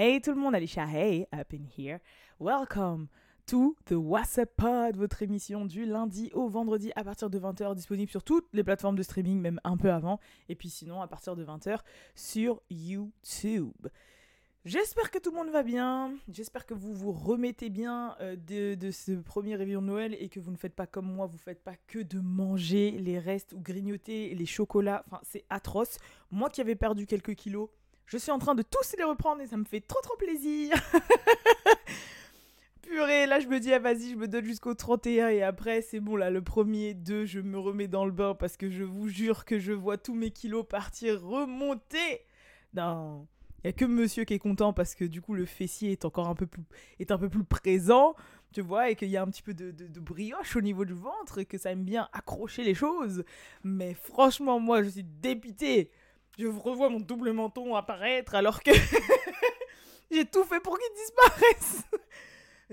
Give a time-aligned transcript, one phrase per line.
[0.00, 1.98] Hey tout le monde, Alicia Hey, up in here.
[2.38, 3.08] Welcome
[3.46, 8.08] to the WhatsApp Pod, votre émission du lundi au vendredi à partir de 20h, disponible
[8.08, 11.34] sur toutes les plateformes de streaming, même un peu avant, et puis sinon à partir
[11.34, 11.80] de 20h
[12.14, 13.88] sur YouTube.
[14.64, 18.92] J'espère que tout le monde va bien, j'espère que vous vous remettez bien euh, de,
[18.92, 21.64] ce premier réveillon de Noël et que vous ne faites pas comme moi, vous faites
[21.64, 25.98] pas que de manger les restes ou grignoter les chocolats, enfin c'est atroce.
[26.30, 27.68] Moi qui avais perdu quelques kilos,
[28.08, 30.74] je suis en train de tous les reprendre et ça me fait trop trop plaisir.
[32.82, 36.00] Purée, là je me dis, ah vas-y, je me donne jusqu'au 31 et après c'est
[36.00, 39.08] bon, là le premier, deux, je me remets dans le bain parce que je vous
[39.08, 42.24] jure que je vois tous mes kilos partir remonter.
[42.72, 43.26] Non.
[43.58, 46.06] Il n'y a que monsieur qui est content parce que du coup le fessier est
[46.06, 46.62] encore un peu plus,
[47.00, 48.14] est un peu plus présent,
[48.52, 50.94] tu vois, et qu'il y a un petit peu de, de, brioche au niveau du
[50.94, 53.24] ventre et que ça aime bien accrocher les choses.
[53.64, 55.90] Mais franchement, moi je suis dépitée.
[56.38, 58.70] Je revois mon double menton apparaître alors que
[60.10, 61.84] j'ai tout fait pour qu'il disparaisse.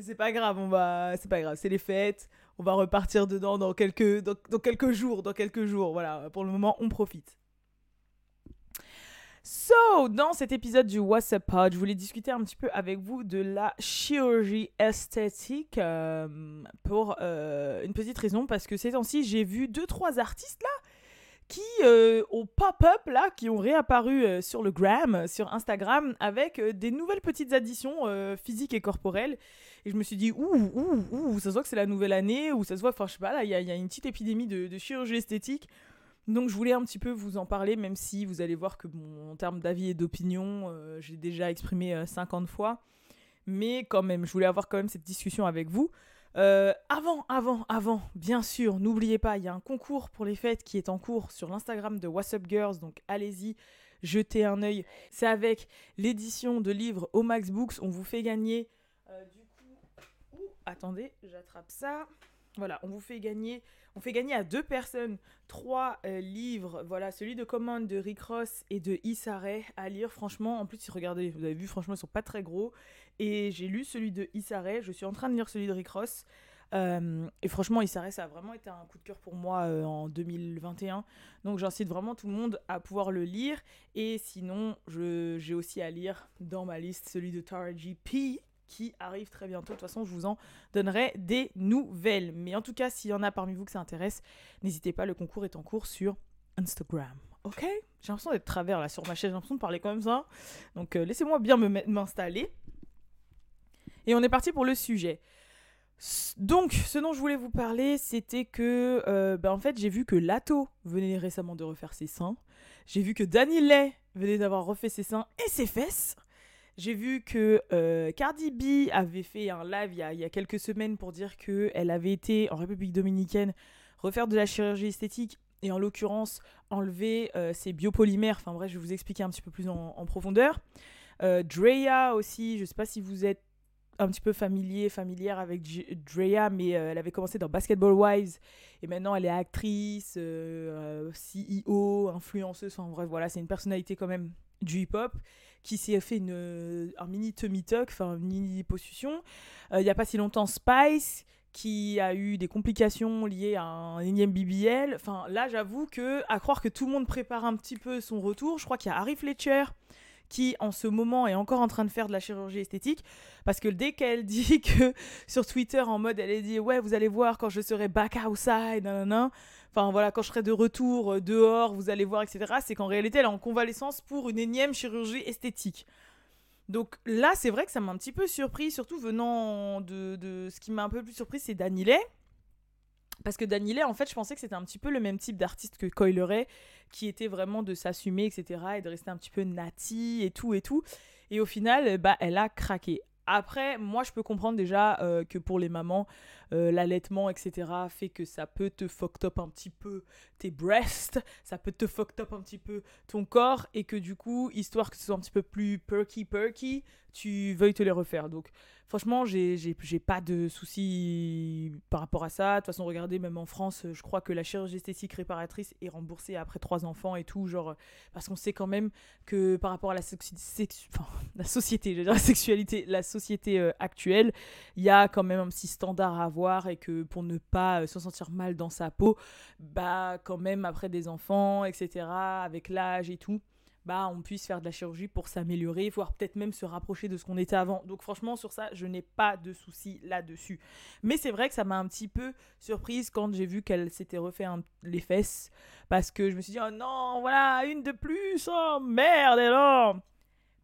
[0.01, 2.29] C'est pas grave, on va, c'est pas grave, c'est les fêtes.
[2.59, 5.93] On va repartir dedans dans quelques, dans, quelques jours, dans quelques jours.
[5.93, 7.37] Voilà, pour le moment, on profite.
[9.43, 13.23] So, dans cet épisode du WhatsApp Pod, je voulais discuter un petit peu avec vous
[13.23, 19.43] de la chirurgie esthétique euh, pour euh, une petite raison, parce que ces temps-ci, j'ai
[19.43, 20.84] vu deux, trois artistes là
[21.47, 22.23] qui euh,
[22.55, 28.07] pop-up là, qui ont réapparu sur le gram, sur Instagram, avec des nouvelles petites additions
[28.37, 29.37] physiques et corporelles.
[29.85, 32.13] Et je me suis dit, ouh, ouh, ouh, ça se voit que c'est la nouvelle
[32.13, 34.07] année, ou ça se voit, enfin, je sais pas, là, il y, a une petite
[34.07, 35.69] épidémie de, chirurgie esthétique.
[36.27, 38.87] Donc je voulais un petit peu vous en parler, même si vous allez voir que
[38.87, 42.81] bon, en termes d'avis et d'opinion, euh, j'ai déjà exprimé 50 euh, fois.
[43.45, 45.91] Mais quand même, je voulais avoir quand même cette discussion avec vous.
[46.37, 50.35] Euh, avant, avant, avant, bien sûr, n'oubliez pas, il y a un concours pour les
[50.35, 53.55] fêtes qui est en cours sur l'Instagram de What's Up Girls, donc allez-y,
[54.03, 54.85] jetez un œil.
[55.11, 58.67] C'est avec l'édition de livres au Max Books, on vous fait gagner.
[59.33, 62.05] du coup, attendez, j'attrape ça.
[62.57, 63.63] Voilà, on vous fait gagner
[63.95, 65.17] on fait gagner à deux personnes
[65.47, 66.83] trois euh, livres.
[66.85, 69.45] Voilà, celui de commande de Rick Ross et de Issare
[69.77, 70.11] à lire.
[70.11, 72.73] Franchement, en plus, regardez, vous avez vu, franchement, ils sont pas très gros.
[73.19, 74.81] Et j'ai lu celui de Issare.
[74.81, 76.25] Je suis en train de lire celui de Rick Ross.
[76.73, 79.83] Euh, et franchement, Issare, ça a vraiment été un coup de cœur pour moi euh,
[79.83, 81.03] en 2021.
[81.43, 83.59] Donc j'incite vraiment tout le monde à pouvoir le lire.
[83.93, 87.69] Et sinon, j'ai aussi à lire dans ma liste celui de Tara
[88.03, 89.73] P qui arrive très bientôt.
[89.73, 90.37] De toute façon, je vous en
[90.73, 92.31] donnerai des nouvelles.
[92.33, 94.21] Mais en tout cas, s'il y en a parmi vous que ça intéresse,
[94.63, 96.15] n'hésitez pas, le concours est en cours sur
[96.57, 97.17] Instagram.
[97.43, 97.63] Ok?
[98.01, 100.25] J'ai l'impression d'être travers là sur ma chaise, j'ai l'impression de parler comme ça.
[100.75, 102.51] Donc euh, laissez-moi bien m'installer.
[104.07, 105.21] Et on est parti pour le sujet.
[106.37, 110.05] Donc, ce dont je voulais vous parler, c'était que, euh, bah, en fait, j'ai vu
[110.05, 112.35] que Lato venait récemment de refaire ses seins.
[112.85, 116.15] J'ai vu que Danny Lay venait d'avoir refait ses seins et ses fesses.
[116.77, 120.97] J'ai vu que euh, Cardi B avait fait un live il y a, quelques semaines
[120.97, 123.53] pour dire qu'elle avait été en République dominicaine
[123.99, 128.37] refaire de la chirurgie esthétique et en l'occurrence enlever euh, ses biopolymères.
[128.41, 130.59] Enfin bref, je vais vous expliquer un petit peu plus en, profondeur.
[131.21, 133.44] Drea aussi, je ne sais pas si vous êtes
[133.99, 135.61] un petit peu familier, familière avec
[136.05, 138.39] Drea, mais elle avait commencé dans Basketball Wives
[138.81, 142.73] et maintenant elle est actrice, CEO, influenceuse.
[142.77, 145.15] Enfin bref, voilà, c'est une personnalité quand même du hip-hop
[145.65, 148.63] qui s'est fait une, euh, un mini tummy tuck, enfin une mini.
[148.71, 153.63] Euh, il n'y a pas si longtemps, Spice qui a eu des complications liées à
[153.63, 154.93] un énième BBL.
[154.93, 158.19] Enfin, là, j'avoue que, à croire que tout le monde prépare un petit peu son
[158.19, 159.63] retour, je crois qu'il y a Harry Fletcher
[160.29, 163.03] qui, en ce moment, est encore en train de faire de la chirurgie esthétique.
[163.43, 164.93] Parce que dès qu'elle dit que
[165.27, 168.17] sur Twitter, en mode, elle a dit Ouais, vous allez voir quand je serai back
[168.27, 169.31] outside, nanana,
[169.71, 172.55] enfin voilà, quand je serai de retour euh, dehors, vous allez voir, etc.
[172.63, 175.85] C'est qu'en réalité, elle est en convalescence pour une énième chirurgie esthétique.
[176.67, 180.49] Donc là, c'est vrai que ça m'a un petit peu surpris, surtout venant de, de...
[180.49, 181.97] ce qui m'a un peu plus surpris, c'est Danilé.
[183.25, 185.35] Parce que Danilé, en fait, je pensais que c'était un petit peu le même type
[185.35, 186.47] d'artiste que Coileray,
[186.91, 190.53] qui était vraiment de s'assumer, etc., et de rester un petit peu nati et tout
[190.53, 190.83] et tout.
[191.31, 193.01] Et au final, bah, elle a craqué.
[193.25, 196.05] Après, moi, je peux comprendre déjà euh, que pour les mamans,
[196.53, 200.03] euh, l'allaitement, etc., fait que ça peut te fuck up un petit peu
[200.37, 204.15] tes breasts, ça peut te fuck up un petit peu ton corps, et que du
[204.15, 206.83] coup, histoire que ce soit un petit peu plus perky perky,
[207.15, 208.29] tu veuilles te les refaire.
[208.29, 208.49] Donc,
[208.87, 209.75] franchement, j'ai
[210.05, 212.55] pas de soucis par rapport à ça.
[212.55, 215.87] De toute façon, regardez, même en France, je crois que la chirurgie esthétique réparatrice est
[215.89, 217.75] remboursée après trois enfants et tout, genre,
[218.13, 218.89] parce qu'on sait quand même
[219.25, 220.01] que par rapport à la,
[221.45, 224.33] société, je dire sexualité, la société euh, actuelle,
[224.75, 227.81] il y a quand même un petit standard à avoir et que pour ne pas
[227.81, 229.17] euh, se sentir mal dans sa peau,
[229.59, 233.41] bah, quand même, après des enfants, etc., avec l'âge et tout,
[233.85, 237.17] bah, on puisse faire de la chirurgie pour s'améliorer, voire peut-être même se rapprocher de
[237.17, 237.83] ce qu'on était avant.
[237.85, 240.59] Donc franchement, sur ça, je n'ai pas de soucis là-dessus.
[241.03, 244.17] Mais c'est vrai que ça m'a un petit peu surprise quand j'ai vu qu'elle s'était
[244.17, 244.45] refait
[244.81, 245.51] les fesses,
[245.87, 249.97] parce que je me suis dit, oh non, voilà, une de plus, oh merde alors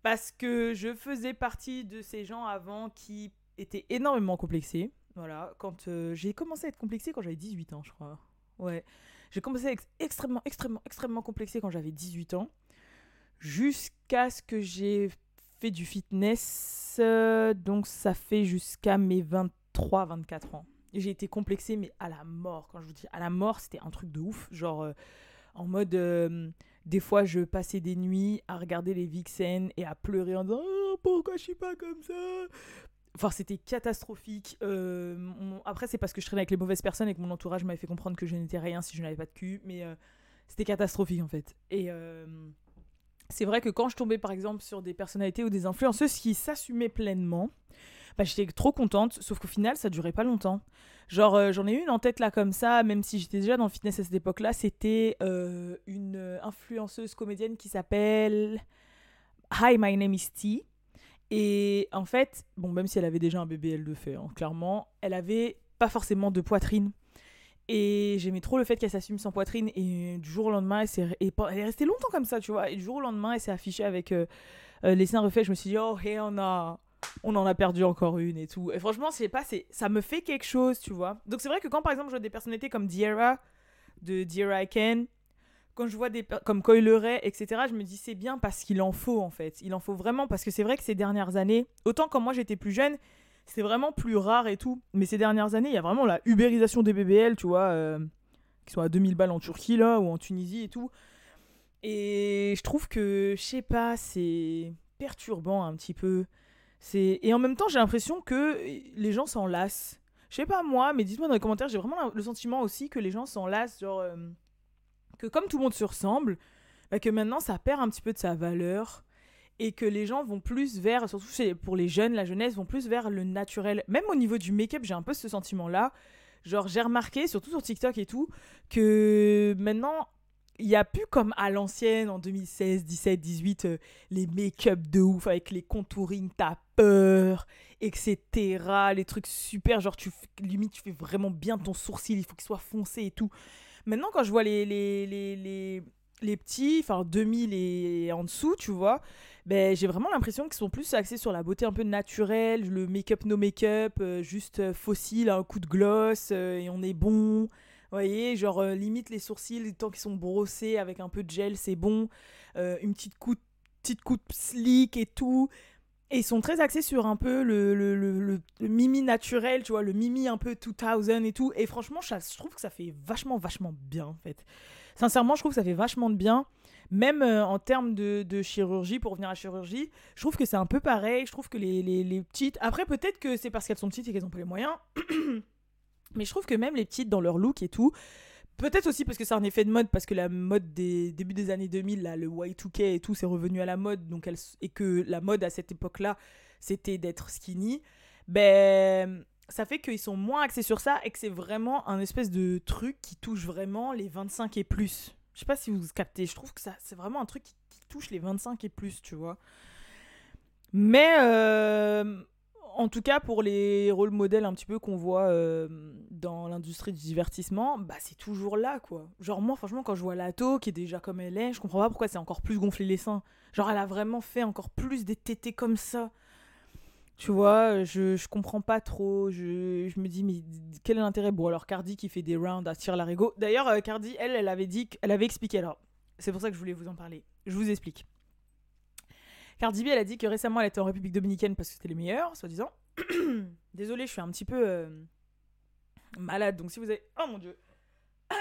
[0.02, 4.92] Parce que je faisais partie de ces gens avant qui étaient énormément complexés.
[5.16, 8.18] Voilà, quand euh, j'ai commencé à être complexée quand j'avais 18 ans, je crois.
[8.60, 8.84] Ouais.
[9.32, 12.50] J'ai commencé à être extrêmement, extrêmement, extrêmement complexée quand j'avais 18 ans
[13.40, 15.10] jusqu'à ce que j'ai
[15.60, 16.98] fait du fitness.
[17.00, 20.66] Euh, donc ça fait jusqu'à mes 23, 24 ans.
[20.94, 22.68] J'ai été complexée, mais à la mort.
[22.68, 24.48] Quand je vous dis à la mort, c'était un truc de ouf.
[24.52, 24.94] Genre, euh,
[25.56, 25.96] en mode,
[26.86, 30.62] des fois, je passais des nuits à regarder les Vixen et à pleurer en disant
[30.64, 32.14] oh, Pourquoi je suis pas comme ça?
[33.16, 34.58] Enfin, c'était catastrophique.
[35.66, 37.78] Après, c'est parce que je traînais avec les mauvaises personnes et que mon entourage m'avait
[37.78, 39.62] fait comprendre que je n'étais rien si je n'avais pas de cul.
[39.66, 39.84] Mais
[40.48, 41.56] c'était catastrophique, en fait.
[41.70, 41.90] Et
[43.32, 46.34] c'est vrai que quand je tombais par exemple sur des personnalités ou des influenceuses qui
[46.34, 47.50] s'assumaient pleinement,
[48.18, 50.62] bah, j'étais trop contente, sauf qu'au final, ça durait pas longtemps.
[51.08, 53.66] Genre, euh, j'en ai une en tête là comme ça, même si j'étais déjà dans
[53.66, 58.62] le fitness à cette époque-là, c'était euh, une influenceuse comédienne qui s'appelle
[59.62, 60.66] Hi, my name is T.
[61.32, 64.90] Et en fait, bon, même si elle avait déjà un BBL de fait, hein, clairement,
[65.00, 66.92] elle avait pas forcément de poitrine.
[67.70, 69.70] Et j'aimais trop le fait qu'elle s'assume sans poitrine.
[69.76, 72.70] Et du jour au lendemain, elle, est, elle est restée longtemps comme ça, tu vois.
[72.70, 74.26] Et du jour au lendemain, elle s'est affichée avec euh,
[74.84, 75.46] euh, les seins refaits.
[75.46, 76.78] Je me suis dit, oh, hey, on, a,
[77.24, 78.72] on en a perdu encore une et tout.
[78.74, 81.18] Et franchement, c'est pas, ça me fait quelque chose, tu vois.
[81.28, 83.40] Donc c'est vrai que quand par exemple je vois des personnalités comme Diera,
[84.02, 85.08] de Diera Ken,
[85.82, 88.92] quand je vois des comme Coileray, etc., je me dis c'est bien parce qu'il en
[88.92, 89.62] faut en fait.
[89.62, 92.34] Il en faut vraiment parce que c'est vrai que ces dernières années, autant quand moi
[92.34, 92.98] j'étais plus jeune,
[93.48, 94.80] c'est vraiment plus rare et tout.
[94.94, 97.98] Mais ces dernières années, il y a vraiment la ubérisation des BBL, tu vois, euh,
[98.68, 100.92] qui sont à 2000 balles en Turquie, là, ou en Tunisie et tout.
[101.82, 106.26] Et je trouve que, je sais pas, c'est perturbant un petit peu.
[106.94, 108.60] Et en même temps, j'ai l'impression que
[108.96, 110.00] les gens s'en lassent.
[110.30, 113.00] Je sais pas moi, mais dites-moi dans les commentaires, j'ai vraiment le sentiment aussi que
[113.00, 114.02] les gens s'en lassent, genre...
[114.02, 114.16] Euh,
[115.22, 116.38] que comme tout le monde se ressemble,
[116.90, 119.04] bah, que maintenant ça perd un petit peu de sa valeur
[119.60, 121.28] et que les gens vont plus vers, surtout
[121.62, 123.84] pour les jeunes, la jeunesse, vont plus vers le naturel.
[123.88, 125.94] Même au niveau du make-up, j'ai un peu ce sentiment-là.
[126.44, 128.28] Genre, j'ai remarqué, surtout sur TikTok et tout,
[128.72, 130.08] que maintenant,
[130.58, 133.68] il n'y a plus comme à l'ancienne, en 2016, 17, 18,
[134.10, 137.46] les make-up de ouf avec les contouring, t'as peur,
[137.82, 138.18] etc.
[138.96, 140.10] Les trucs super, genre, tu,
[140.40, 143.30] limite, tu fais vraiment bien ton sourcil, il faut qu'il soit foncé et tout.
[143.86, 145.84] Maintenant, quand je vois les, les, les,
[146.22, 149.02] les, petits, enfin 2000 et en dessous, tu vois,
[149.46, 152.88] ben, j'ai vraiment l'impression qu'ils sont plus axés sur la beauté un peu naturelle, le
[152.88, 156.94] make-up, no make-up, euh, juste euh, fossile, un coup de gloss euh, et on est
[156.94, 157.44] bon.
[157.44, 161.58] Vous voyez, genre limite les sourcils, tant qu'ils sont brossés avec un peu de gel,
[161.58, 162.08] c'est bon.
[162.56, 163.42] une petite coupe,
[163.84, 165.50] petite coupe slick et tout.
[166.12, 169.82] Et ils sont très axés sur un peu le, le, le, mimi naturel, tu vois,
[169.82, 171.54] le mimi un peu 2000 et tout.
[171.56, 174.46] Et franchement, je trouve que ça fait vachement, vachement bien, en fait.
[174.96, 176.46] Sincèrement, je trouve que ça fait vachement de bien
[176.92, 180.46] même euh, en termes de, de, chirurgie, pour revenir à la chirurgie, je trouve que
[180.46, 181.26] c'est un peu pareil.
[181.26, 182.58] Je trouve que les, les, les petites.
[182.62, 184.74] Après, peut-être que c'est parce qu'elles sont petites et qu'elles n'ont pas les moyens.
[186.16, 187.94] Mais je trouve que même les petites, dans leur look et tout,
[188.62, 191.34] peut-être aussi parce que c'est un effet de mode, parce que la mode des début
[191.34, 194.08] des années 2000, là, le Y2K et tout, c'est revenu à la mode.
[194.08, 196.18] Donc elle, et que la mode à cette époque-là,
[196.60, 197.82] c'était d'être skinny.
[198.28, 202.32] Ben ça fait qu'ils sont moins axés sur ça et que c'est vraiment un espèce
[202.32, 205.14] de truc qui touche vraiment les 25 et plus.
[205.34, 207.54] Je sais pas si vous captez, je trouve que ça c'est vraiment un truc qui,
[207.90, 209.38] touche les 25 et plus, tu vois.
[210.72, 212.24] Mais euh,
[212.76, 215.68] en tout cas, pour les rôles modèles un petit peu qu'on voit euh,
[216.10, 219.08] dans l'industrie du divertissement, bah c'est toujours là, quoi.
[219.20, 221.80] Genre, moi, franchement, quand je vois Lato, qui est déjà comme elle est, je comprends
[221.80, 223.24] pas pourquoi c'est encore plus gonflé les seins.
[223.54, 226.12] Genre, elle a vraiment fait encore plus des tétés comme ça.
[227.18, 229.30] Tu vois, je, je comprends pas trop.
[229.30, 230.42] Je, je me dis, mais
[230.84, 231.32] quel est l'intérêt?
[231.32, 233.34] Bon, alors Cardi qui fait des rounds à tir l'arigot.
[233.38, 235.60] D'ailleurs, euh, Cardi, elle, elle avait dit, elle avait expliqué.
[235.60, 235.78] Alors,
[236.18, 237.24] c'est pour ça que je voulais vous en parler.
[237.46, 238.08] Je vous explique.
[239.62, 241.88] Cardi B, elle a dit que récemment, elle était en République Dominicaine parce que c'était
[241.88, 242.72] les meilleurs, soi-disant.
[243.76, 244.90] Désolée, je suis un petit peu euh,
[246.18, 246.58] malade.
[246.58, 247.04] Donc, si vous avez.
[247.22, 247.56] Oh mon dieu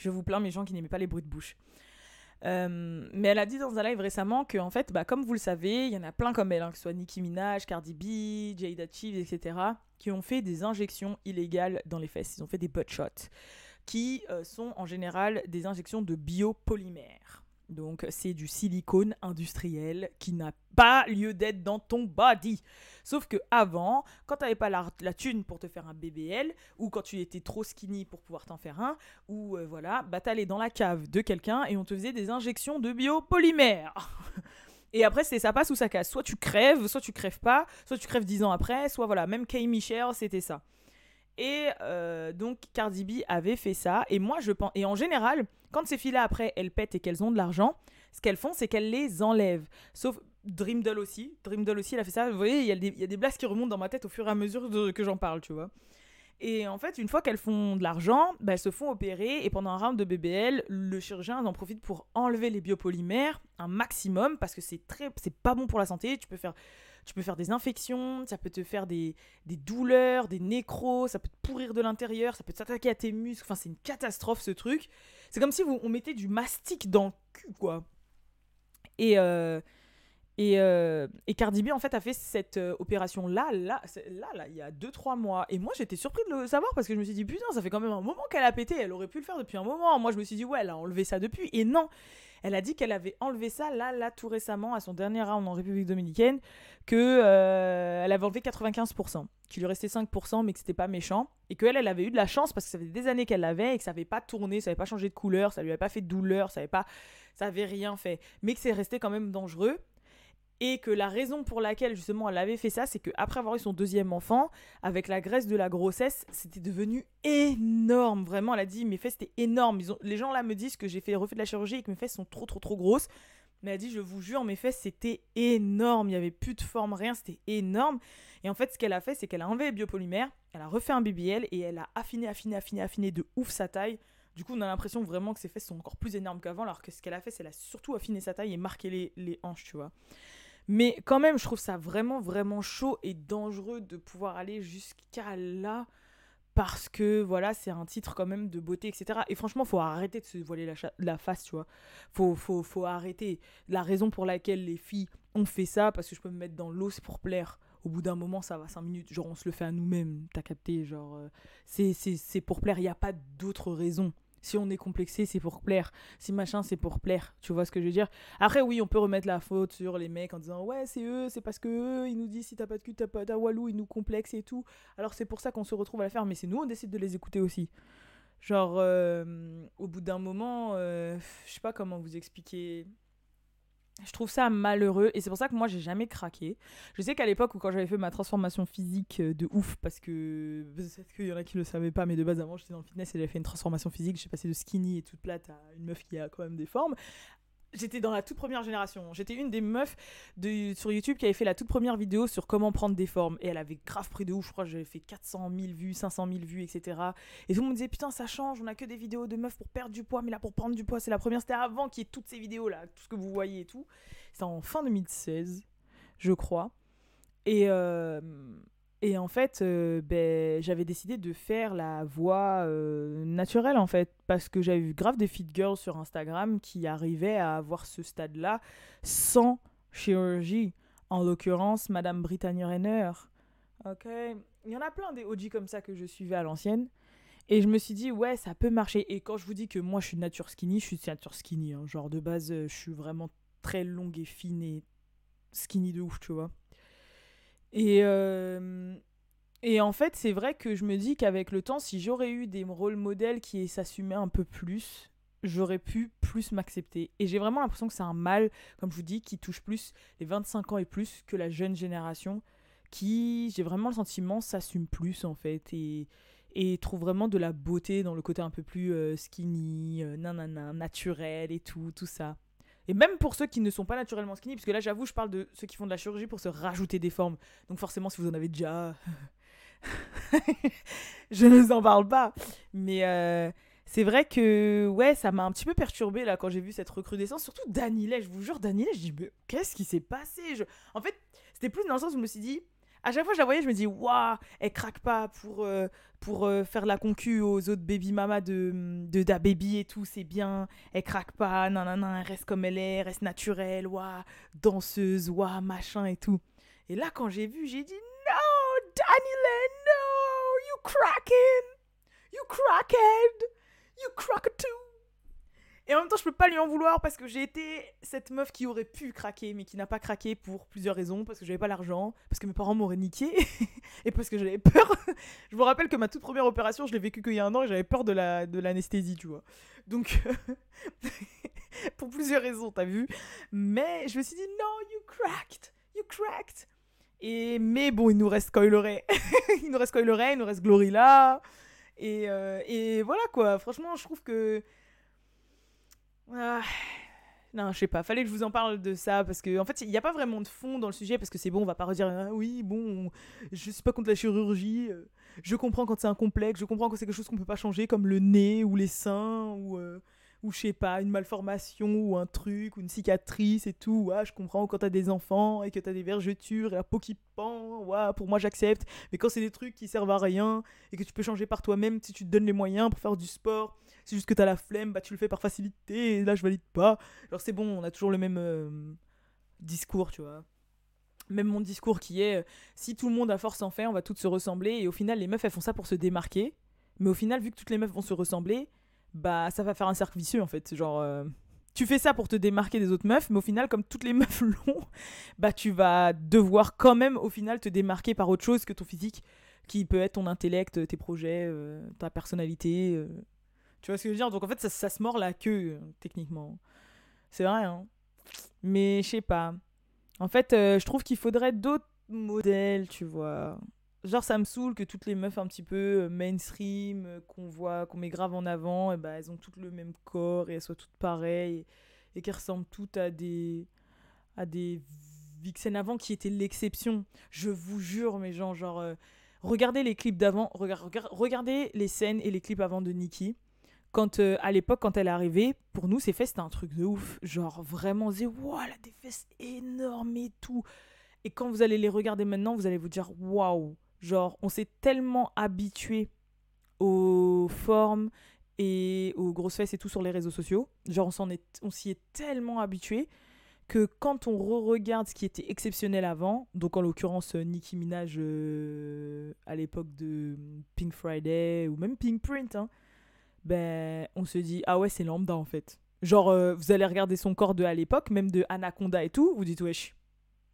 [0.00, 1.56] Je vous plains, mes gens qui n'aimaient pas les bruits de bouche.
[2.44, 5.34] Euh, mais elle a dit dans un live récemment que, en fait, bah, comme vous
[5.34, 7.64] le savez, il y en a plein comme elle, hein, que ce soit Nicki Minaj,
[7.64, 9.56] Cardi B, Jada Chiefs, etc.,
[10.00, 12.38] qui ont fait des injections illégales dans les fesses.
[12.38, 13.28] Ils ont fait des butt shots,
[13.86, 17.44] qui euh, sont en général des injections de biopolymères.
[17.70, 22.62] Donc c'est du silicone industriel qui n'a pas lieu d'être dans ton body.
[23.04, 26.52] Sauf que avant, quand tu n'avais pas la, la, thune pour te faire un BBL,
[26.78, 28.96] ou quand tu étais trop skinny pour pouvoir t'en faire un,
[29.28, 32.30] ou euh, voilà, bah t'allais dans la cave de quelqu'un et on te faisait des
[32.30, 33.94] injections de biopolymère.
[34.92, 36.10] Et après, c'est ça passe ou ça casse.
[36.10, 39.26] Soit tu crèves, soit tu crèves pas, soit tu crèves dix ans après, soit voilà.
[39.26, 40.62] Même Kay Michel, c'était ça.
[41.38, 44.04] Et euh, donc Cardi B avait fait ça.
[44.08, 44.72] Et moi, je pense.
[44.74, 47.76] Et en général, quand ces filles-là, après, elles pètent et qu'elles ont de l'argent,
[48.12, 49.68] ce qu'elles font, c'est qu'elles les enlèvent.
[49.94, 51.36] Sauf Dream Doll aussi.
[51.44, 52.30] Dream Doll aussi, elle a fait ça.
[52.30, 54.26] Vous voyez, il y, a des, des blagues qui remontent dans ma tête au fur
[54.26, 55.70] et à mesure que j'en parle, tu vois.
[56.40, 59.50] Et en fait, une fois qu'elles font de l'argent, bah, elles se font opérer et
[59.50, 64.38] pendant un round de BBL, le chirurgien en profite pour enlever les biopolymères un maximum
[64.38, 66.16] parce que c'est très, c'est pas bon pour la santé.
[66.16, 66.54] Tu peux faire,
[67.04, 71.18] tu peux faire des infections, ça peut te faire des, des douleurs, des nécros, ça
[71.18, 73.44] peut te pourrir de l'intérieur, ça peut t'attaquer à tes muscles.
[73.44, 74.88] Enfin, c'est une catastrophe ce truc.
[75.30, 77.84] C'est comme si vous, on mettait du mastic dans le cul, quoi.
[78.98, 79.60] Et euh,
[80.38, 84.48] et, euh, et, Cardi B, en fait, a fait cette euh, opération-là, là, là, là,
[84.48, 85.44] il y a 2-3 mois.
[85.50, 87.60] Et moi, j'étais surpris de le savoir parce que je me suis dit, putain, ça
[87.60, 88.76] fait quand même un moment qu'elle a pété.
[88.80, 89.98] Elle aurait pu le faire depuis un moment.
[89.98, 91.50] Moi, je me suis dit, ouais, elle a enlevé ça depuis.
[91.52, 91.90] Et non,
[92.42, 95.46] elle a dit qu'elle avait enlevé ça, là, là, tout récemment, à son dernier round
[95.46, 96.40] en République Dominicaine,
[96.86, 101.30] que euh, avait enlevé 95%, qu'il lui restait 5%, mais que c'était pas méchant.
[101.50, 103.40] Et qu'elle, elle avait eu de la chance parce que ça faisait des années qu'elle
[103.40, 105.70] l'avait et que ça n'avait pas tourné, ça n'avait pas changé de couleur, ça lui
[105.70, 106.86] avait pas fait de douleur, ça n'avait pas.
[107.34, 108.20] Ça avait rien fait.
[108.42, 109.78] Mais que c'est resté quand même dangereux
[110.60, 113.58] et que la raison pour laquelle justement elle avait fait ça, c'est qu'après avoir eu
[113.58, 114.50] son deuxième enfant,
[114.82, 118.24] avec la graisse de la grossesse, c'était devenu énorme.
[118.24, 119.80] Vraiment, elle a dit mes fesses c'était énorme.
[119.80, 119.98] Ils ont...
[120.02, 121.96] Les gens là me disent que j'ai fait refait de la chirurgie et que mes
[121.96, 123.08] fesses sont trop trop trop grosses.
[123.62, 126.08] Mais elle a dit je vous jure mes fesses c'était énorme.
[126.10, 127.98] Il y avait plus de forme rien, c'était énorme.
[128.44, 130.68] Et en fait ce qu'elle a fait c'est qu'elle a enlevé les biopolymères, elle a
[130.68, 133.98] refait un BBL et elle a affiné affiné affiné affiné de ouf sa taille.
[134.36, 136.80] Du coup, on a l'impression vraiment que ses fesses sont encore plus énormes qu'avant, alors
[136.80, 139.12] que ce qu'elle a fait, c'est qu'elle a surtout affiné sa taille et marqué les,
[139.16, 139.90] les hanches, tu vois.
[140.72, 145.34] Mais quand même, je trouve ça vraiment, vraiment chaud et dangereux de pouvoir aller jusqu'à
[145.34, 145.88] là.
[146.54, 149.18] Parce que voilà, c'est un titre quand même de beauté, etc.
[149.28, 151.66] Et franchement, faut arrêter de se voiler la, face, tu vois.
[152.12, 153.40] Faut, faut, faut arrêter.
[153.68, 156.54] La raison pour laquelle les filles ont fait ça, parce que je peux me mettre
[156.54, 159.12] dans l'eau, c'est pour plaire au bout d'un moment, ça va 5 minutes.
[159.12, 161.28] Genre, on se le fait à nous-mêmes, t'as capté Genre, euh,
[161.66, 164.12] c'est pour plaire, il n'y a pas d'autre raison.
[164.40, 165.92] Si on est complexé, c'est pour plaire.
[166.18, 167.34] Si machin, c'est pour plaire.
[167.40, 168.08] Tu vois ce que je veux dire?
[168.38, 171.28] Après, oui, on peut remettre la faute sur les mecs en disant Ouais, c'est eux,
[171.28, 173.68] c'est parce que eux, ils nous disent si t'as pas de cul, t'as pas walou,
[173.68, 174.64] ils nous complexent et tout.
[174.96, 176.24] Alors c'est pour ça qu'on se retrouve à la faire.
[176.24, 177.68] Mais c'est nous, on décide de les écouter aussi.
[178.40, 182.86] Genre, euh, au bout d'un moment, euh, je sais pas comment vous expliquer.
[184.04, 186.56] Je trouve ça malheureux et c'est pour ça que moi j'ai jamais craqué.
[186.94, 190.00] Je sais qu'à l'époque où quand j'avais fait ma transformation physique euh, de ouf parce
[190.00, 192.72] que peut-être qu'il y en a qui le savaient pas mais de base avant j'étais
[192.72, 195.20] dans le fitness et j'avais fait une transformation physique, j'ai passé de skinny et toute
[195.20, 196.94] plate à une meuf qui a quand même des formes
[197.72, 199.12] j'étais dans la toute première génération.
[199.12, 199.96] J'étais une des meufs
[200.36, 203.38] de, sur YouTube qui avait fait la toute première vidéo sur comment prendre des formes.
[203.40, 204.46] Et elle avait grave pris de ouf.
[204.46, 207.00] Je crois que j'avais fait 400 000 vues, 500 000 vues, etc.
[207.48, 208.60] Et tout le monde disait Putain, ça change.
[208.60, 210.22] On a que des vidéos de meufs pour perdre du poids.
[210.22, 211.40] Mais là, pour prendre du poids, c'est la première.
[211.40, 212.86] C'était avant qu'il y ait toutes ces vidéos-là.
[212.94, 213.86] Tout ce que vous voyez et tout.
[214.32, 215.62] C'était en fin 2016,
[216.18, 216.70] je crois.
[217.46, 217.68] Et.
[217.68, 218.20] Euh,
[219.02, 224.10] et en fait, euh, ben, j'avais décidé de faire la voix euh, naturelle, en fait,
[224.26, 228.02] parce que j'avais vu grave des fit girls sur Instagram qui arrivaient à avoir ce
[228.02, 228.60] stade-là
[229.02, 229.58] sans
[229.90, 230.74] chirurgie.
[231.08, 233.12] En l'occurrence, Madame Brittany Renner.
[233.86, 234.06] Ok?
[234.66, 236.88] Il y en a plein des OG comme ça que je suivais à l'ancienne.
[237.48, 239.12] Et je me suis dit, ouais, ça peut marcher.
[239.12, 241.72] Et quand je vous dis que moi, je suis nature skinny, je suis nature skinny.
[241.72, 241.86] Hein.
[241.86, 243.30] Genre, de base, je suis vraiment
[243.62, 244.84] très longue et fine et
[245.52, 246.50] skinny de ouf, tu vois.
[247.72, 248.96] Et, euh,
[249.62, 252.46] et en fait, c'est vrai que je me dis qu'avec le temps, si j'aurais eu
[252.46, 255.10] des rôles modèles qui s'assumaient un peu plus,
[255.42, 257.10] j'aurais pu plus m'accepter.
[257.18, 259.92] Et j'ai vraiment l'impression que c'est un mal, comme je vous dis, qui touche plus
[260.18, 262.42] les 25 ans et plus que la jeune génération,
[262.90, 265.72] qui, j'ai vraiment le sentiment, s'assume plus en fait.
[265.72, 266.08] Et,
[266.54, 270.16] et trouve vraiment de la beauté dans le côté un peu plus euh, skinny, euh,
[270.16, 272.36] nanana, naturel et tout, tout ça.
[272.88, 275.12] Et même pour ceux qui ne sont pas naturellement skinny, parce que là j'avoue, je
[275.12, 277.36] parle de ceux qui font de la chirurgie pour se rajouter des formes.
[277.68, 278.94] Donc forcément, si vous en avez déjà,
[281.30, 282.34] je ne vous en parle pas.
[282.72, 283.50] Mais euh,
[283.86, 286.90] c'est vrai que ouais, ça m'a un petit peu perturbé là quand j'ai vu cette
[286.90, 287.42] recrudescence.
[287.42, 290.42] Surtout Danillet, je vous jure, Danillet, je dis, mais qu'est-ce qui s'est passé?
[290.94, 291.14] En fait,
[291.54, 292.60] c'était plus dans le sens où je me suis dit,
[293.02, 295.64] à chaque fois que je la voyais, je me dis, waouh, elle craque pas pour,
[295.64, 295.88] euh,
[296.20, 300.04] pour euh, faire la concu aux autres baby mama de, de Da Baby et tout,
[300.04, 300.68] c'est bien.
[300.92, 304.22] Elle craque pas, non, non, non, elle reste comme elle est, reste naturelle, waouh,
[304.54, 306.40] danseuse, waouh, machin et tout.
[306.88, 309.34] Et là, quand j'ai vu, j'ai dit, non, Danny
[309.86, 311.76] no, you cracking,
[312.32, 313.48] you crackhead,
[313.96, 314.10] you
[314.58, 314.89] too.
[315.90, 318.30] Et en même temps, je peux pas lui en vouloir parce que j'ai été cette
[318.30, 321.24] meuf qui aurait pu craquer, mais qui n'a pas craqué pour plusieurs raisons.
[321.24, 323.28] Parce que j'avais pas l'argent, parce que mes parents m'auraient niqué,
[324.04, 324.94] et parce que j'avais peur.
[325.50, 327.52] je me rappelle que ma toute première opération, je l'ai vécue qu'il y a un
[327.56, 329.42] an et j'avais peur de la de l'anesthésie, tu vois.
[329.88, 330.22] Donc,
[331.96, 333.08] pour plusieurs raisons, t'as vu.
[333.50, 336.68] Mais je me suis dit, non, you cracked, you cracked.
[337.20, 339.02] Et, mais bon, il nous reste Coil
[339.60, 341.42] il nous reste Coil il nous reste Glorilla.
[341.96, 344.62] Et, euh, et voilà quoi, franchement, je trouve que
[346.34, 346.62] ah,
[347.52, 349.64] non, je sais pas, fallait que je vous en parle de ça parce que en
[349.64, 351.62] fait, il n'y a pas vraiment de fond dans le sujet parce que c'est bon,
[351.62, 353.10] on va pas redire ah, oui, bon,
[353.50, 355.08] je suis pas contre la chirurgie, euh,
[355.42, 357.56] je comprends quand c'est un complexe, je comprends quand c'est quelque chose qu'on peut pas
[357.56, 360.00] changer comme le nez ou les seins ou euh,
[360.42, 364.04] ou je sais pas, une malformation ou un truc ou une cicatrice et tout.
[364.06, 366.98] Ouais, je comprends quand t'as des enfants et que t'as des vergetures et la peau
[366.98, 367.84] qui pend.
[368.16, 368.86] Pour moi j'accepte.
[369.12, 371.60] Mais quand c'est des trucs qui servent à rien et que tu peux changer par
[371.60, 373.76] toi-même si tu te donnes les moyens pour faire du sport,
[374.10, 376.42] c'est juste que t'as la flemme, bah tu le fais par facilité et là je
[376.42, 376.98] valide pas.
[377.28, 378.68] Alors c'est bon, on a toujours le même euh,
[379.60, 380.44] discours, tu vois
[381.28, 382.42] même mon discours qui est euh,
[382.74, 384.92] si tout le monde a force en fait, on va toutes se ressembler et au
[384.92, 386.54] final les meufs elles font ça pour se démarquer.
[386.98, 388.68] Mais au final, vu que toutes les meufs vont se ressembler,
[389.14, 390.74] bah ça va faire un cercle vicieux en fait.
[390.74, 391.22] Genre, euh,
[391.72, 394.12] tu fais ça pour te démarquer des autres meufs, mais au final, comme toutes les
[394.14, 394.80] meufs l'ont,
[395.38, 398.84] bah tu vas devoir quand même au final te démarquer par autre chose que ton
[398.84, 399.22] physique,
[399.68, 401.48] qui peut être ton intellect, tes projets,
[401.98, 403.06] ta personnalité.
[403.82, 404.30] Tu vois ce que je veux dire?
[404.30, 406.58] Donc en fait, ça, ça se mord la queue, techniquement.
[407.30, 407.86] C'est vrai, hein.
[408.62, 409.54] Mais je sais pas.
[410.18, 413.58] En fait, je trouve qu'il faudrait d'autres modèles, tu vois.
[414.02, 417.48] Genre, ça me saoule que toutes les meufs un petit peu euh, mainstream, euh, qu'on
[417.48, 420.54] voit, qu'on met grave en avant, et bah, elles ont toutes le même corps et
[420.54, 421.66] elles soient toutes pareilles
[422.14, 423.66] et, qu'elles ressemblent toutes à des,
[424.38, 424.80] à des
[425.42, 427.04] vixen avant qui étaient l'exception.
[427.30, 428.94] Je vous jure, mes gens, genre, euh,
[429.42, 433.36] regardez les clips d'avant, regardez les scènes et les clips avant de Nikki.
[433.92, 436.84] Quand, à l'époque, quand elle est arrivée, pour nous, ses fesses, c'était un truc de
[436.84, 437.18] ouf.
[437.22, 440.62] Genre, vraiment, elle a des fesses énormes et tout.
[441.24, 444.68] Et quand vous allez les regarder maintenant, vous allez vous dire, waouh Genre, on s'est
[444.80, 446.08] tellement habitué
[446.78, 448.10] aux formes
[448.58, 450.68] et aux grosses fesses et tout sur les réseaux sociaux.
[450.88, 453.08] Genre, on s'en est, on s'y est tellement habitué
[453.68, 458.16] que quand on re-regarde ce qui était exceptionnel avant, donc en l'occurrence euh, Nicki Minaj
[458.18, 460.36] euh, à l'époque de
[460.74, 462.68] Pink Friday ou même Pink Print, hein,
[463.44, 465.80] ben on se dit ah ouais c'est lambda en fait.
[466.02, 469.34] Genre euh, vous allez regarder son corps de à l'époque, même de Anaconda et tout,
[469.36, 469.94] vous dites wesh,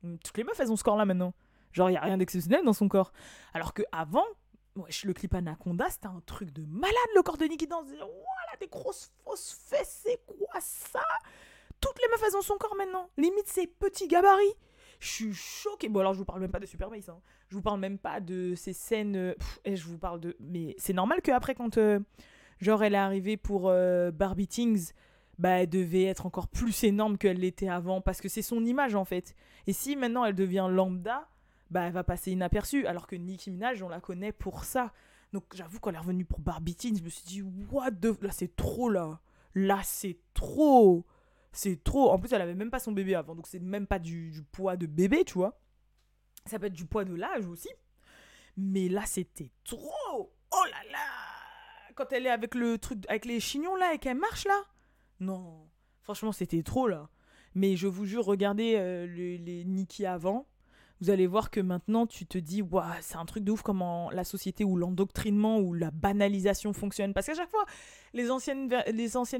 [0.03, 1.35] toutes les meufs elles ont ce corps là maintenant.
[1.77, 3.13] Genre, il n'y a rien d'exceptionnel dans son corps.
[3.53, 4.25] Alors que avant,
[4.77, 8.69] le clip Anaconda, c'était un truc de malade, le corps de Nicki dans Voilà, des
[8.69, 11.03] grosses fausses fesses, c'est quoi ça?
[11.79, 13.11] Toutes les meufs, elles ont son corps maintenant.
[13.19, 14.55] Limite, ses petits gabarits.
[15.01, 15.91] Je suis choquée.
[15.91, 17.11] Bon, alors, je vous parle même pas de Super Bass.
[17.11, 17.21] Hein.
[17.51, 19.17] Je vous parle même pas de ces scènes.
[19.17, 19.35] Euh,
[19.67, 20.35] et je vous parle de.
[20.41, 21.77] Mais c'est normal qu'après, quand.
[21.77, 22.01] Euh,
[22.61, 24.93] genre, elle est arrivée pour euh, Barbie Things
[25.39, 28.95] bah, elle devait être encore plus énorme qu'elle l'était avant parce que c'est son image
[28.95, 29.35] en fait.
[29.67, 31.29] Et si maintenant elle devient lambda,
[31.71, 32.87] bah, elle va passer inaperçue.
[32.87, 34.93] Alors que Nicki Minaj, on la connaît pour ça.
[35.33, 38.21] Donc j'avoue, quand elle est revenue pour Barbie je me suis dit, what the...
[38.23, 39.21] Là, c'est trop, là.
[39.55, 41.07] Là, c'est trop.
[41.53, 42.11] C'est trop.
[42.11, 43.35] En plus, elle avait même pas son bébé avant.
[43.35, 45.61] Donc c'est même pas du, poids de bébé, tu vois.
[46.47, 47.71] Ça peut être du poids de l'âge aussi.
[48.57, 50.33] Mais là, c'était trop.
[50.53, 51.16] Oh là là
[51.97, 54.63] Quand elle est avec le truc, avec les chignons là et qu'elle marche là.
[55.19, 55.67] Non.
[56.03, 57.09] Franchement, c'était trop là.
[57.55, 60.47] Mais je vous jure, regardez euh, les, les avant
[61.01, 62.63] vous allez voir que maintenant tu te dis
[63.01, 67.13] c'est un truc de ouf comment la société ou l'endoctrinement ou la banalisation fonctionne.
[67.13, 67.65] Parce qu'à chaque fois
[68.15, 68.71] les anciennes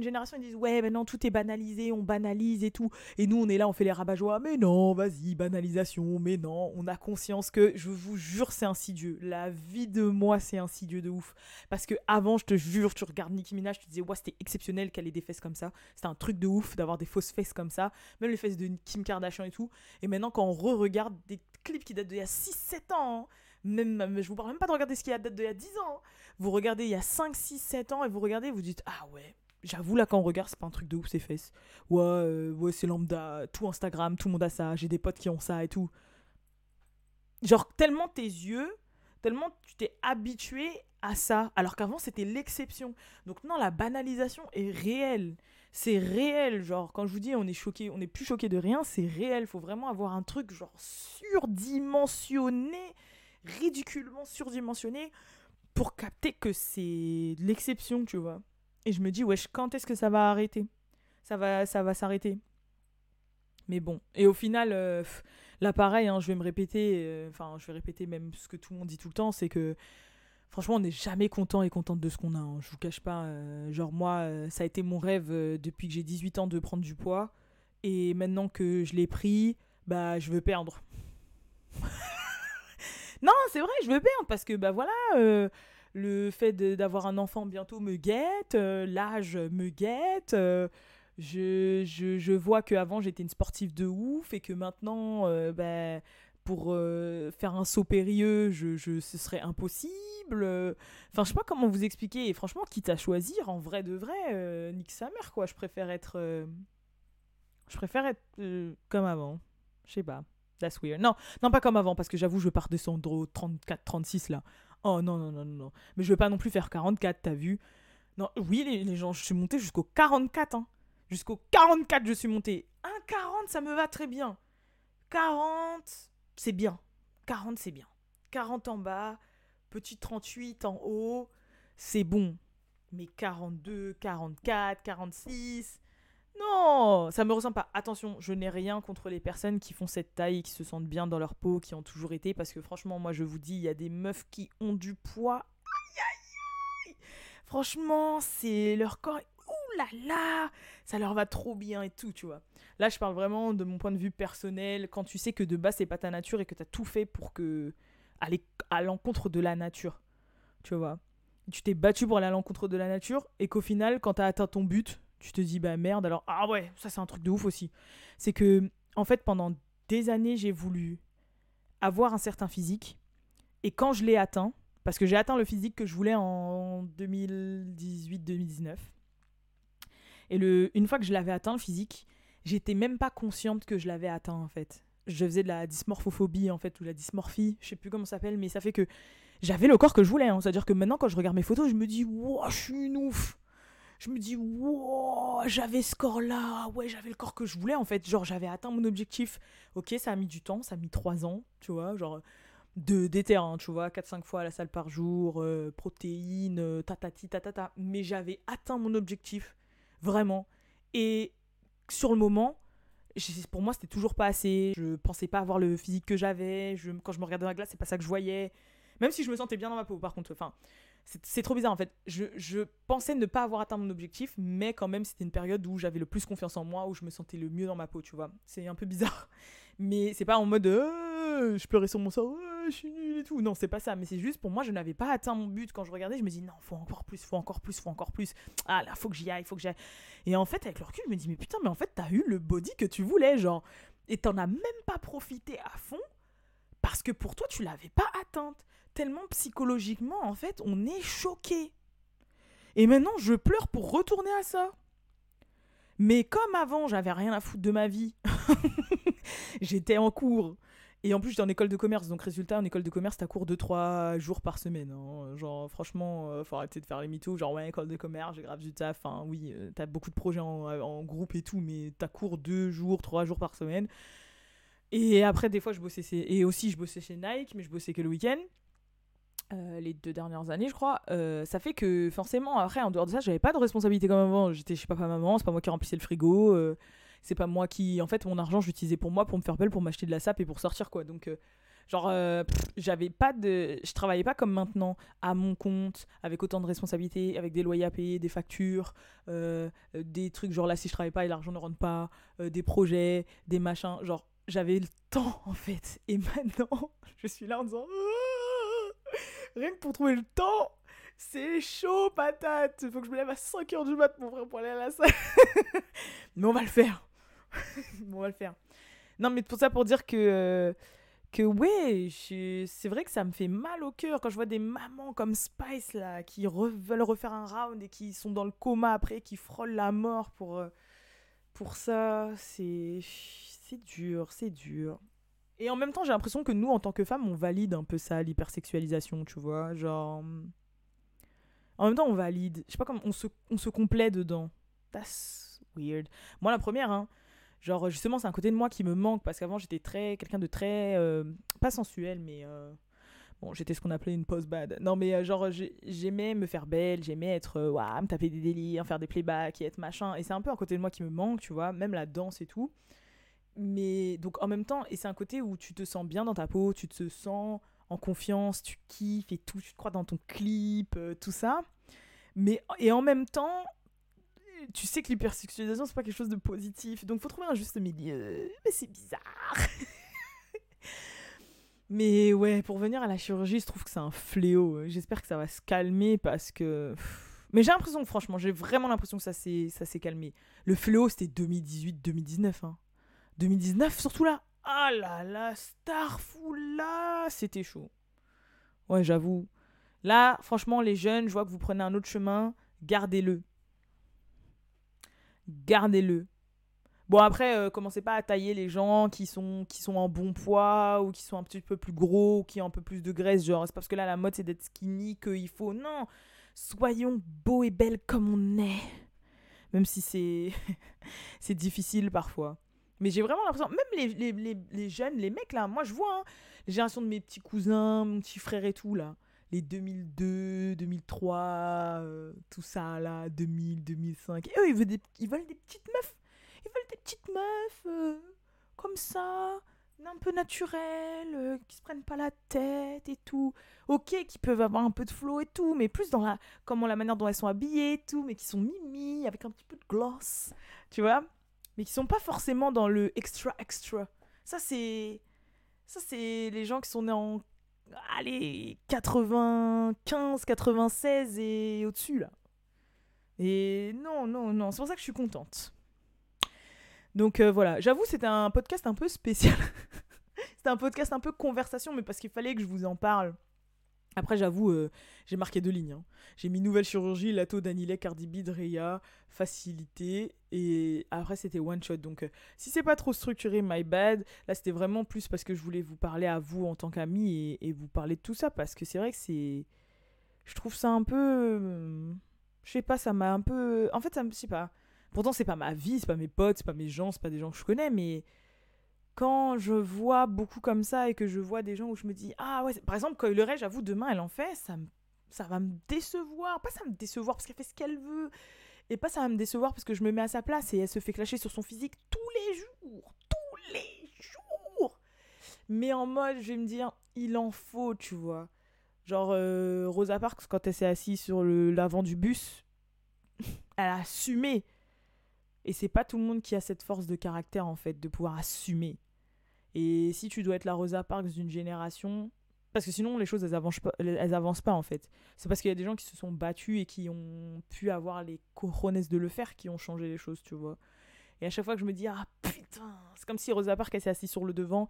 [0.03, 2.91] générations disent ouais maintenant tout est banalisé on banalise et tout.
[3.17, 6.19] Et nous on est là on fait les rabat mais non vas-y banalisation.
[6.19, 9.19] Mais non on a conscience que je vous jure c'est insidieux.
[9.23, 11.35] La vie de moi c'est insidieux de ouf.
[11.71, 14.91] Parce que avant je te jure tu regardes Nicki Minaj tu disais ouais c'était exceptionnel
[14.91, 15.73] qu'elle ait des fesses comme ça.
[15.95, 17.93] C'était un truc de ouf d'avoir des fausses fesses comme ça.
[18.21, 19.71] Même les fesses de Kim Kardashian et tout.
[20.03, 23.23] Et maintenant quand on re-regarde des clip qui date d'il y a 6-7 ans.
[23.23, 23.27] Hein.
[23.65, 25.67] Même, je vous parle même pas de regarder ce qui date d'il y a 10
[25.79, 25.97] ans.
[25.97, 26.01] Hein.
[26.39, 29.07] Vous regardez il y a 5, 6, 7 ans et vous regardez vous dites Ah
[29.13, 31.53] ouais, j'avoue là quand on regarde c'est pas un truc de ouf ces fesses.
[31.91, 35.19] Ouais, euh, ouais c'est lambda, tout Instagram, tout le monde a ça, j'ai des potes
[35.19, 35.91] qui ont ça et tout.
[37.43, 38.73] Genre tellement tes yeux,
[39.23, 40.71] tellement tu t'es habitué
[41.03, 42.95] à ça, alors qu'avant c'était l'exception.
[43.27, 45.37] Donc non, la banalisation est réelle
[45.77, 46.63] c'est réel.
[46.63, 49.07] Genre, quand je vous dis on est choqué, on n'est plus choqué de rien, c'est
[49.07, 49.47] réel.
[49.47, 52.95] Faut vraiment avoir un truc genre surdimensionné,
[53.45, 55.13] ridiculement surdimensionné,
[55.75, 58.41] pour capter que c'est l'exception, tu vois.
[58.87, 60.67] Et je me dis, wesh, quand est-ce que ça va arrêter?
[61.23, 62.39] Ça va, ça va s'arrêter.
[63.69, 64.01] Mais bon.
[64.15, 65.05] Et au final, euh,
[65.61, 68.57] là pareil, hein, je vais me répéter, euh, enfin, je vais répéter même ce que
[68.57, 69.77] tout le monde dit tout le temps, c'est que
[70.51, 72.39] Franchement, on n'est jamais content et contente de ce qu'on a.
[72.39, 72.59] Hein.
[72.61, 73.25] Je vous cache pas.
[73.25, 76.47] Euh, genre, moi, euh, ça a été mon rêve euh, depuis que j'ai 18 ans
[76.47, 77.31] de prendre du poids.
[77.83, 79.57] Et maintenant que je l'ai pris,
[79.87, 80.83] bah, je veux perdre.
[83.23, 85.51] non, c'est vrai, je veux perdre parce que, bah voilà,
[85.93, 90.35] le fait d'avoir un enfant bientôt me guette, l'âge me guette.
[91.19, 96.01] Je, je, je, vois qu'avant j'étais une sportive de ouf et que maintenant, bah,
[96.47, 100.45] pour euh, faire un saut périlleux, je, je, ce serait impossible.
[101.13, 102.29] Enfin, je sais pas comment vous expliquer.
[102.29, 105.45] Et franchement, quitte à choisir, en vrai de vrai, euh, nique sa mère, quoi.
[105.45, 106.13] Je préfère être.
[106.15, 106.47] Euh,
[107.69, 109.41] je préfère être euh, comme avant.
[109.85, 110.25] Je sais pas.
[110.61, 111.01] That's weird.
[111.01, 114.43] Non, non, pas comme avant, parce que j'avoue, je redescendre au 34, 36 là.
[114.85, 115.73] Oh non, non, non, non.
[115.97, 117.59] Mais je vais pas non plus faire 44, t'as vu
[118.17, 120.55] Non, oui, les, les, gens, je suis montée jusqu'au 44.
[120.55, 120.67] Hein.
[121.11, 122.69] Jusqu'au 44, je suis montée.
[122.85, 124.39] Un 40, ça me va très bien.
[125.11, 126.79] 40 c'est bien.
[127.27, 127.87] 40, c'est bien.
[128.31, 129.19] 40 en bas,
[129.71, 131.31] petit 38 en haut,
[131.77, 132.37] c'est bon.
[132.93, 135.81] Mais 42, 44, 46,
[136.39, 137.69] non, ça me ressemble pas.
[137.73, 141.07] Attention, je n'ai rien contre les personnes qui font cette taille, qui se sentent bien
[141.07, 143.63] dans leur peau, qui ont toujours été, parce que franchement, moi je vous dis, il
[143.63, 145.47] y a des meufs qui ont du poids.
[145.65, 146.97] Aïe, aïe, aïe.
[147.47, 149.21] Franchement, c'est leur corps.
[149.77, 150.51] Là là,
[150.85, 152.41] ça leur va trop bien et tout, tu vois.
[152.79, 155.57] Là, je parle vraiment de mon point de vue personnel, quand tu sais que de
[155.57, 157.75] base, c'est pas ta nature et que tu as tout fait pour que
[158.21, 160.01] aller à l'encontre de la nature.
[160.63, 160.99] Tu vois.
[161.51, 164.23] Tu t'es battu pour aller à l'encontre de la nature et qu'au final, quand tu
[164.23, 167.07] as atteint ton but, tu te dis bah merde, alors ah ouais, ça c'est un
[167.07, 167.71] truc de ouf aussi.
[168.19, 169.55] C'est que en fait, pendant
[169.89, 170.99] des années, j'ai voulu
[171.81, 172.99] avoir un certain physique
[173.63, 174.53] et quand je l'ai atteint,
[174.85, 178.77] parce que j'ai atteint le physique que je voulais en 2018-2019.
[180.31, 182.07] Et le, une fois que je l'avais atteint, le physique,
[182.45, 184.85] j'étais même pas consciente que je l'avais atteint en fait.
[185.07, 188.17] Je faisais de la dysmorphophobie en fait, ou la dysmorphie, je sais plus comment ça
[188.17, 188.87] s'appelle, mais ça fait que
[189.43, 190.29] j'avais le corps que je voulais.
[190.29, 190.41] Hein.
[190.41, 192.97] C'est-à-dire que maintenant, quand je regarde mes photos, je me dis, wow, je suis une
[192.97, 193.39] ouf.
[193.99, 196.69] Je me dis, wow, j'avais ce corps-là.
[196.75, 198.07] Ouais, j'avais le corps que je voulais en fait.
[198.07, 199.39] Genre, j'avais atteint mon objectif.
[199.75, 201.97] Ok, ça a mis du temps, ça a mis trois ans, tu vois.
[201.97, 202.21] Genre,
[202.77, 206.83] de d'éther, hein, tu vois, 4-5 fois à la salle par jour, euh, protéines, euh,
[206.83, 207.73] tatati, tatata.
[207.79, 209.56] Mais j'avais atteint mon objectif,
[210.03, 210.47] vraiment.
[210.95, 211.33] Et
[211.89, 212.59] sur le moment,
[213.51, 214.73] pour moi, c'était toujours pas assez.
[214.77, 216.77] Je pensais pas avoir le physique que j'avais.
[216.77, 218.53] Je, quand je me regardais dans la glace, c'est pas ça que je voyais.
[219.01, 220.33] Même si je me sentais bien dans ma peau, par contre.
[220.33, 220.53] Enfin,
[221.05, 221.93] c'est trop bizarre en fait.
[222.07, 225.67] Je, je, pensais ne pas avoir atteint mon objectif, mais quand même, c'était une période
[225.67, 227.87] où j'avais le plus confiance en moi, où je me sentais le mieux dans ma
[227.87, 228.31] peau, tu vois.
[228.45, 229.29] C'est un peu bizarre.
[229.79, 230.91] Mais c'est pas en mode euh,
[231.57, 233.41] je pleurais sur mon sort, je suis nul et tout.
[233.41, 233.97] Non, c'est pas ça.
[233.97, 235.73] Mais c'est juste pour moi, je n'avais pas atteint mon but.
[235.73, 238.13] Quand je regardais, je me dis non, faut encore plus, faut encore plus, faut encore
[238.13, 238.35] plus.
[238.67, 239.77] Ah là, faut que j'y aille, faut que j'y aille.
[240.27, 242.11] Et en fait, avec le recul, je me dis mais putain, mais en fait, t'as
[242.11, 243.63] eu le body que tu voulais, genre.
[244.09, 246.01] Et t'en as même pas profité à fond
[246.81, 248.65] parce que pour toi, tu l'avais pas atteinte.
[248.95, 251.73] Tellement psychologiquement, en fait, on est choqué.
[252.77, 254.71] Et maintenant, je pleure pour retourner à ça.
[255.99, 258.15] Mais comme avant, j'avais rien à foutre de ma vie.
[259.61, 260.57] j'étais en cours.
[261.05, 262.09] Et en plus, j'étais en école de commerce.
[262.09, 264.91] Donc, résultat, en école de commerce, t'as cours 2-3 jours par semaine.
[264.91, 265.37] Hein.
[265.37, 267.37] Genre, franchement, euh, faut arrêter de faire les mythos.
[267.37, 268.99] Genre, ouais, école de commerce, j'ai grave du taf.
[269.05, 272.39] Enfin, oui, euh, t'as beaucoup de projets en, en, groupe et tout, mais t'as cours
[272.39, 273.87] 2 jours, 3 jours par semaine.
[274.93, 276.03] Et après, des fois, je bossais.
[276.13, 278.39] Et aussi, je bossais chez Nike, mais je bossais que le week-end.
[279.53, 283.07] Euh, les deux dernières années, je crois, euh, ça fait que forcément, après, en dehors
[283.07, 284.53] de ça, j'avais pas de responsabilité comme avant.
[284.53, 286.77] J'étais chez papa, maman, c'est pas moi qui remplissais le frigo, euh,
[287.27, 288.01] c'est pas moi qui.
[288.01, 290.21] En fait, mon argent, j'utilisais pour moi, pour me faire belle, pour m'acheter de la
[290.21, 291.05] sape et pour sortir, quoi.
[291.05, 291.31] Donc,
[291.89, 292.13] genre,
[292.77, 293.79] j'avais pas de.
[293.83, 297.85] Je travaillais pas comme maintenant, à mon compte, avec autant de responsabilités, avec des loyers
[297.85, 298.95] à payer, des factures,
[299.29, 303.27] des trucs, genre là, si je travaille pas et l'argent ne rentre pas, des projets,
[303.47, 303.99] des machins.
[304.03, 306.01] Genre, j'avais le temps, en fait.
[306.09, 307.87] Et maintenant, je suis là en disant.
[309.57, 310.71] Rien que pour trouver le temps,
[311.17, 312.85] c'est chaud, patate.
[312.93, 314.91] Faut que je me lève à 5h du mat, mon frère, pour aller à la
[314.91, 315.11] salle.
[316.37, 317.06] mais on va le faire.
[318.13, 318.55] on va le faire.
[319.19, 320.17] Non, mais pour ça, pour dire que.
[320.17, 320.73] Euh,
[321.33, 324.59] que ouais, c'est vrai que ça me fait mal au cœur quand je vois des
[324.59, 328.93] mamans comme Spice là qui veulent refaire un round et qui sont dans le coma
[328.93, 330.69] après, qui frôlent la mort pour, euh,
[331.53, 332.31] pour ça.
[332.37, 333.01] C'est
[333.85, 335.01] dur, c'est dur.
[335.59, 337.85] Et en même temps, j'ai l'impression que nous, en tant que femmes, on valide un
[337.85, 339.75] peu ça, l'hypersexualisation, tu vois.
[339.75, 340.23] Genre.
[341.79, 342.65] En même temps, on valide.
[342.67, 343.01] Je sais pas comment.
[343.05, 344.51] On se, on se complaît dedans.
[344.93, 346.09] That's weird.
[346.41, 347.09] Moi, la première, hein.
[347.67, 350.17] Genre, justement, c'est un côté de moi qui me manque parce qu'avant, j'étais très.
[350.17, 350.95] Quelqu'un de très.
[350.97, 351.25] Euh,
[351.61, 352.45] pas sensuel, mais.
[352.45, 352.73] Euh,
[353.43, 354.77] bon, j'étais ce qu'on appelait une post-bad.
[354.81, 355.49] Non, mais euh, genre,
[355.83, 357.61] j'aimais me faire belle, j'aimais être.
[357.61, 360.15] Waouh, me taper des délires, faire des playbacks et être machin.
[360.15, 361.73] Et c'est un peu un côté de moi qui me manque, tu vois.
[361.73, 362.71] Même la danse et tout
[363.59, 366.35] mais donc en même temps, et c'est un côté où tu te sens bien dans
[366.35, 370.05] ta peau, tu te sens en confiance, tu kiffes et tout, tu te crois dans
[370.05, 371.63] ton clip, euh, tout ça.
[372.35, 373.65] Mais, et en même temps,
[374.73, 377.05] tu sais que l'hypersexualisation, c'est pas quelque chose de positif.
[377.05, 378.51] Donc, faut trouver un juste milieu.
[378.65, 379.57] Mais c'est bizarre.
[381.89, 384.87] Mais ouais, pour venir à la chirurgie, je trouve que c'est un fléau.
[384.87, 386.95] J'espère que ça va se calmer parce que.
[387.53, 390.35] Mais j'ai l'impression, franchement, j'ai vraiment l'impression que ça s'est, ça s'est calmé.
[390.65, 392.65] Le fléau, c'était 2018-2019.
[392.65, 392.77] Hein.
[393.39, 394.43] 2019, surtout là.
[394.65, 395.55] Ah là là,
[395.87, 397.91] là, c'était chaud.
[398.89, 399.47] Ouais, j'avoue.
[400.03, 403.43] Là, franchement, les jeunes, je vois que vous prenez un autre chemin, gardez-le.
[405.49, 406.27] Gardez-le.
[407.09, 410.33] Bon, après, euh, commencez pas à tailler les gens qui sont, qui sont en bon
[410.33, 413.01] poids ou qui sont un petit peu plus gros, ou qui ont un peu plus
[413.01, 413.45] de graisse.
[413.45, 415.73] Genre, c'est parce que là, la mode, c'est d'être skinny qu'il faut.
[415.73, 416.07] Non,
[416.55, 418.83] soyons beaux et belles comme on est.
[419.73, 420.53] Même si c'est,
[421.41, 422.59] c'est difficile parfois.
[422.99, 426.21] Mais j'ai vraiment l'impression, même les, les, les, jeunes, les mecs là, moi je vois,
[426.21, 426.25] hein,
[426.67, 429.17] les générations de mes petits cousins, mon petit frère et tout là,
[429.57, 434.49] les 2002, 2003, euh, tout ça là, 2000, 2005.
[434.49, 436.15] Et eux, ils veulent des, ils veulent des petites meufs.
[436.65, 438.19] Ils veulent des petites meufs euh,
[438.77, 439.59] comme ça,
[440.05, 443.55] un peu naturelles, euh, qui se prennent pas la tête et tout.
[443.89, 446.87] Ok, qui peuvent avoir un peu de flow et tout, mais plus dans la, comment
[446.87, 449.65] la manière dont elles sont habillées et tout, mais qui sont mimi, avec un petit
[449.65, 450.53] peu de gloss,
[450.91, 451.25] tu vois
[451.77, 454.09] mais qui sont pas forcément dans le extra extra.
[454.45, 455.21] Ça c'est
[455.85, 457.43] ça c'est les gens qui sont nés en
[458.19, 462.31] allez 95, 96 et au-dessus là.
[463.39, 465.73] Et non non non, c'est pour ça que je suis contente.
[467.15, 469.57] Donc euh, voilà, j'avoue c'était un podcast un peu spécial.
[470.57, 473.35] c'était un podcast un peu conversation mais parce qu'il fallait que je vous en parle.
[474.17, 474.91] Après, j'avoue, euh,
[475.27, 475.93] j'ai marqué deux lignes.
[475.93, 476.05] Hein.
[476.39, 478.39] J'ai mis nouvelle chirurgie, Lato, Danilek, Cardi B,
[479.29, 480.35] facilité.
[480.53, 481.99] Et après, c'était one shot.
[481.99, 484.25] Donc, euh, si c'est pas trop structuré, my bad.
[484.49, 487.59] Là, c'était vraiment plus parce que je voulais vous parler à vous en tant qu'ami
[487.61, 488.51] et, vous parler de tout ça.
[488.51, 489.67] Parce que c'est vrai que c'est.
[490.45, 491.61] Je trouve ça un peu.
[492.65, 493.91] Je sais pas, ça m'a un peu.
[493.93, 494.31] En fait, ça me.
[494.31, 494.71] Je sais pas.
[495.11, 497.31] Pourtant, c'est pas ma vie, c'est pas mes potes, c'est pas mes gens, c'est pas
[497.31, 498.25] des gens que je connais, mais
[499.17, 502.15] quand je vois beaucoup comme ça et que je vois des gens où je me
[502.15, 504.77] dis ah ouais par exemple quand il le j'avoue demain elle en fait ça
[505.31, 506.61] ça va me décevoir.
[506.61, 508.31] Pas ça me décevoir parce qu'elle fait ce qu'elle veut
[508.89, 510.79] et pas ça va me décevoir parce que je me mets à sa place et
[510.79, 514.99] elle se fait clasher sur son physique tous les jours tous les jours.
[515.69, 518.49] Mais en mode je vais me dire il en faut tu vois.
[519.07, 522.65] Genre euh, Rosa Parks quand elle s'est assise sur l'avant du bus
[523.77, 524.65] elle a assumé.
[525.65, 528.09] Et c'est pas tout le monde qui a cette force de caractère en fait de
[528.09, 528.99] pouvoir assumer
[529.79, 532.31] et si tu dois être la Rosa Parks d'une génération,
[532.73, 535.11] parce que sinon les choses elles avancent pas, elles avancent pas en fait.
[535.37, 537.91] C'est parce qu'il y a des gens qui se sont battus et qui ont pu
[537.91, 540.79] avoir les cojones de le faire qui ont changé les choses, tu vois.
[541.43, 543.95] Et à chaque fois que je me dis ah putain, c'est comme si Rosa Parks
[543.95, 544.89] elle s'est assise sur le devant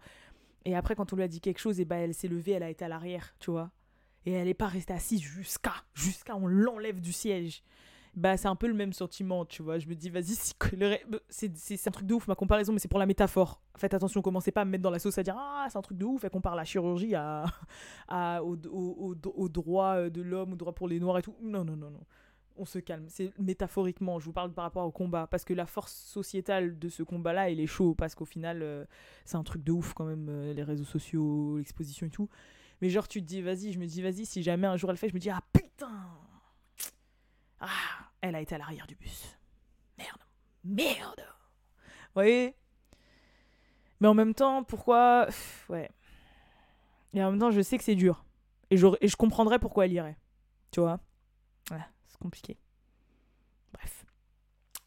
[0.63, 2.63] et après quand on lui a dit quelque chose et bah elle s'est levée, elle
[2.63, 3.71] a été à l'arrière, tu vois.
[4.25, 7.61] Et elle n'est pas restée assise jusqu'à jusqu'à on l'enlève du siège
[8.17, 9.77] bah c'est un peu le même sentiment, tu vois.
[9.77, 10.35] Je me dis, vas-y,
[11.29, 13.61] c'est un truc de ouf, ma comparaison, mais c'est pour la métaphore.
[13.77, 15.83] Faites attention, commencez pas à me mettre dans la sauce à dire, ah, c'est un
[15.83, 17.45] truc de ouf, elle compare la chirurgie à,
[18.07, 21.35] à, au, au, au, droit euh, de l'homme, au droit pour les noirs et tout.
[21.43, 22.03] Non, non, non, non.
[22.55, 23.05] On se calme.
[23.07, 25.27] C'est métaphoriquement, je vous parle par rapport au combat.
[25.27, 27.93] Parce que la force sociétale de ce combat-là, il est chaud.
[27.93, 28.83] Parce qu'au final, euh,
[29.25, 32.29] c'est un truc de ouf quand même, euh, les réseaux sociaux, l'exposition et tout.
[32.81, 34.97] Mais genre, tu te dis, vas-y, je me dis, vas-y, si jamais un jour elle
[34.97, 35.91] fait, je me dis, ah putain
[37.59, 37.96] ah,
[38.27, 39.37] elle a été à l'arrière du bus.
[39.97, 40.21] Merde.
[40.63, 41.25] Merde.
[41.27, 42.55] Vous voyez?
[43.99, 45.27] Mais en même temps, pourquoi?
[45.69, 45.89] Ouais.
[47.13, 48.25] Et en même temps, je sais que c'est dur.
[48.69, 50.17] Et je, et je comprendrais pourquoi elle irait.
[50.71, 50.99] Tu vois?
[51.69, 52.57] Voilà, c'est compliqué.
[53.73, 54.05] Bref.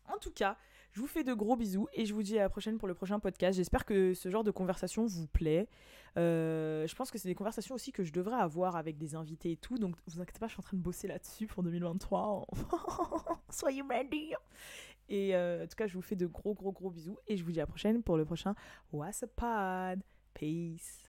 [0.07, 0.57] En tout cas,
[1.01, 2.93] je vous fais de gros bisous et je vous dis à la prochaine pour le
[2.93, 3.57] prochain podcast.
[3.57, 5.67] J'espère que ce genre de conversation vous plaît.
[6.19, 9.53] Euh, je pense que c'est des conversations aussi que je devrais avoir avec des invités
[9.53, 9.79] et tout.
[9.79, 12.47] Donc vous inquiétez pas, je suis en train de bosser là-dessus pour 2023.
[13.51, 14.35] Soyez ready.
[15.09, 17.45] Et euh, en tout cas, je vous fais de gros gros gros bisous et je
[17.45, 18.55] vous dis à la prochaine pour le prochain
[18.93, 20.03] What's Pod.
[20.35, 20.99] Peace.